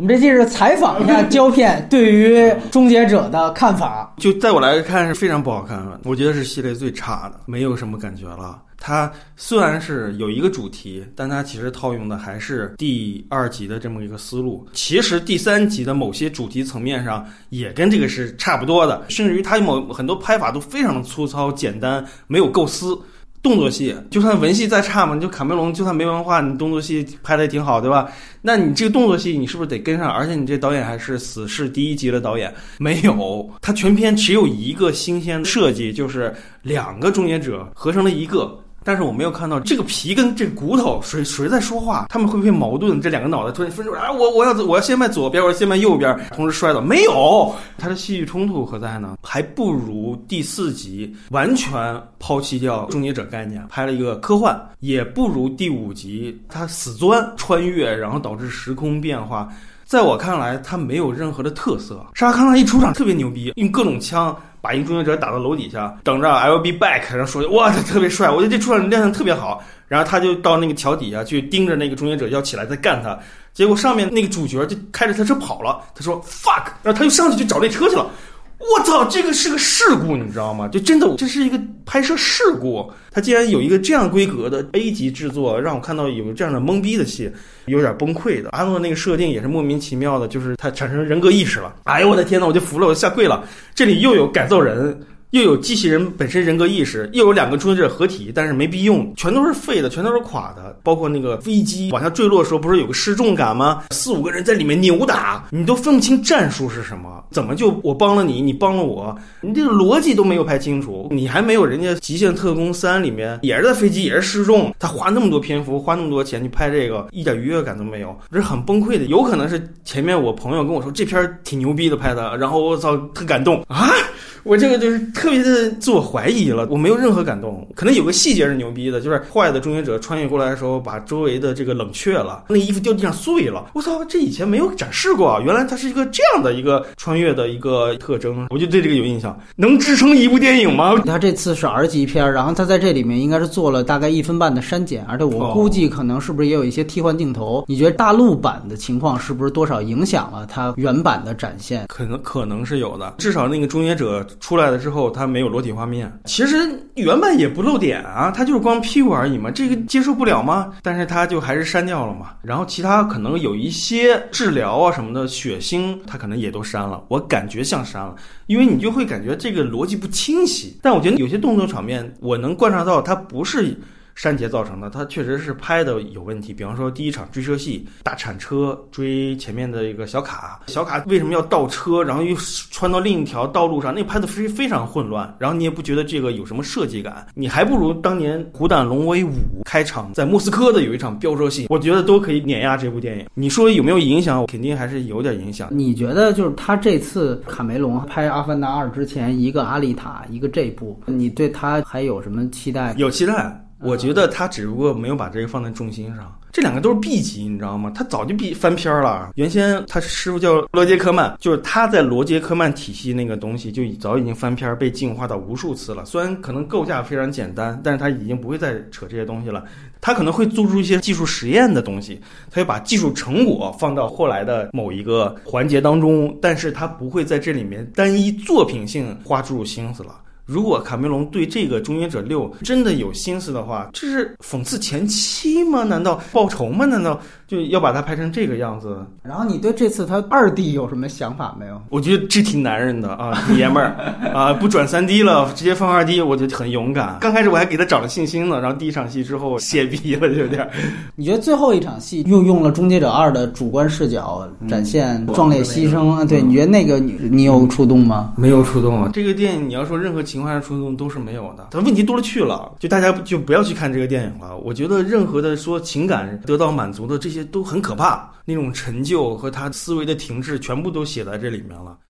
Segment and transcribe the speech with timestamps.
[0.00, 2.34] 我们这期是采访一下 胶片对于
[2.70, 4.14] 《终结者》的看法。
[4.16, 8.62] 就在我来看是非常不好看了，我觉得是系列最差的，没有什么感觉了。
[8.78, 14.66] 它虽然是有一个主题，但它其实套用的还是第二集的这么一个思路。
[14.72, 22.98] 其实第三集的某些主题层面上也跟这个是差不多的，甚至于它某很多拍法都非常的粗糙、简单，没有构思。
[23.42, 28.10] 动作戏就算文戏再差嘛，你就卡梅隆就算没文化，你动作戏拍的也挺好，对吧？
[28.42, 30.10] 那你这个动作戏你是不是得跟上？
[30.10, 38.58] 而且你这导演还是死侍第一集的导演，没有，他全片只有一个新鲜设计，就是两个终结者合成了一个。
[38.82, 43.00] 但是我没有看到这个皮跟这骨头谁谁在说话，他们会不会矛盾？
[43.00, 49.16] 这两个脑袋突然分出来，啊，我我要我要先迈左边，我要先迈右边，同时摔倒，没有，它的戏剧冲突何在呢？
[49.22, 59.48] 还不如第四集完全抛弃掉终结者概念，拍了一个科幻，也不如第五集他死钻穿越，然后导致时空变化。
[59.90, 62.06] 在我看来，他没有任何的特色。
[62.14, 64.36] 沙康纳一出场特别牛逼，用各种枪。
[64.60, 69.60] 把一个终结者打到楼底下，等着 I'll be back，然后说哇，他特别帅，我觉得这出场亮相特别好。
[69.88, 73.18] 然后他就到那个桥底下去盯着那个终结者要起来再干他，
[73.52, 75.80] 结果上面那个主角就开着他车跑了。
[75.92, 78.08] 他说 fuck，然后他就上去去找那车去了。
[78.60, 80.68] 我操，这个是个事故，你知道吗？
[80.68, 82.92] 就真的，这是一个拍摄事故。
[83.10, 87.30] 他竟然有一个这样规格的 A 级制作，让我看到有这样的懵逼的戏，
[87.64, 88.50] 有点崩溃的。
[88.50, 91.74] 阿诺那个设定也是莫名其妙的，就是他产生人格意识了。
[91.84, 93.42] 哎呦我的天呐，我就服了，我就下跪了。
[93.74, 95.00] 这里又有改造人。
[95.30, 100.76] 又有机器人本身人格意识，又有两个终结者合体，但是没必用，全都是废的，全都是垮的。
[100.82, 103.84] 包括那个飞机往下坠落的时候，不是有个失重感吗？
[103.90, 111.08] 四五个人在里面扭打，你都分不清战术是什么，怎么就我帮了你，你帮了我，你这个逻辑都没有拍清楚。
[111.12, 119.04] 你还没有人家《极限特工三》里面也是在飞机，也是失重，他花那么多篇幅，花那么多钱去拍这个，一点愉悦感都没有，这是很崩溃的。
[119.04, 123.90] 有可能是前面我朋友跟我说这片挺牛逼的拍的，然后我操特感动啊。
[124.42, 127.66] 我这个就是特别的自我怀疑了，我没有任何感动。
[127.74, 133.70] 可能有个细节是牛逼的，就是坏的终结者穿越过来的时候，把周围的这个冷却了，那衣服掉地上碎了。
[133.74, 139.38] 我操，这以前没有展示过，原来它是一个这样的一个穿越的一个特征，我就对这个有印象。
[139.56, 140.94] 能支撑一部电影吗？
[141.06, 147.64] 他这次是 R 级片，然后他在这里面应该是做了大概一分半的删减，而且我估计可能是不是也有一些替换镜头？
[147.68, 151.86] 你觉得大陆版的情况是不是多少影响了它原版的展现？
[151.88, 154.26] 可能可能是有的，至少那个终结者。
[154.38, 156.12] 出来了之后，它没有裸体画面。
[156.24, 156.56] 其实
[156.94, 160.72] 原版也不露点啊，它就是光屁股而已嘛，这个接受不了吗？
[160.82, 162.32] 但是它就还是删掉了嘛。
[162.42, 167.02] 然后其他可能有一些治疗啊什么的血腥，它可能也都删了。
[167.08, 168.14] 我感觉像删了，
[168.46, 170.78] 因为你就会感觉这个逻辑不清晰。
[170.82, 173.78] 但我觉得有些动作场面，我能观察到它不是。
[174.14, 176.52] 删节造成的，它确实是拍的有问题。
[176.52, 182.34] 比方说第一场追车戏，大铲车追前面的一个小卡，小卡为什么要倒车，然后又
[182.70, 183.94] 穿到另一条道路上？
[183.94, 187.26] 那拍的非非常混乱，然后你也不觉得这个有什么设计感。
[187.34, 189.28] 你还不如当年《虎胆龙威五》
[189.64, 193.26] 开场在莫斯科的有一场飙车戏，我觉得都可以碾压这部电影。
[193.34, 194.46] 你说有没有影响？
[194.46, 195.68] 肯定还是有点影响。
[195.70, 202.94] 你觉得就是他这次卡梅隆拍《阿凡达二》之前，一个阿丽塔，一个这部，你对他还有什么期待？
[202.96, 203.69] 有期待。
[203.82, 206.36] 我觉得他只不过没有把这个放在重心上。
[206.52, 207.92] 这两个都是 B 级，你知道吗？
[207.94, 209.30] 他早就 B 翻篇了。
[209.36, 216.04] 原先他师傅叫罗杰科曼，就是他在罗杰科曼体系那个东西就早已经翻篇，被进化到无数次了。
[216.04, 219.64] 虽然可能构架非常简单，但是他已经不会再扯这些东西了。
[220.00, 222.20] 他可能会做出一些技术实验的东西，
[222.50, 230.16] 他会把技术成果放到后来的某一个环节当中，但是他不会在这里面单一作品性花注入心思了。
[230.50, 235.84] 如果卡梅隆对这个《终结者六》真的有心思的话，这是讽刺前妻吗？
[235.84, 236.84] 难道报仇吗？
[236.84, 237.20] 难道？
[237.46, 241.80] 就要把它拍成这个样子，然后你对这次他二 D 有什么想法没有？
[241.88, 243.96] 我觉得这挺男人的啊，爷们儿
[244.32, 247.18] 啊，不转三 D 了，直接放二 D，我觉得很勇敢。
[247.20, 250.68] 刚开始我还给他找了信心呢，然后第一场戏之后泄逼了，有点。
[251.16, 256.24] 你觉得最后一场戏又用了《终结者二》的主观视角展现壮烈牺牲？
[256.28, 258.32] 对，你觉得那个你你有触动吗？
[258.36, 261.68] 没有触动啊，这个电影你要说任何情怀的触动都是没有的。
[261.72, 264.56] 但问题多了去了，就大家就不要去看这个电影了。
[264.58, 267.40] 我觉得任何的说情感得到满足的这些。
[267.50, 271.96] 都很可怕，那种陈旧和他思维的停滞，全部都写在这里面了。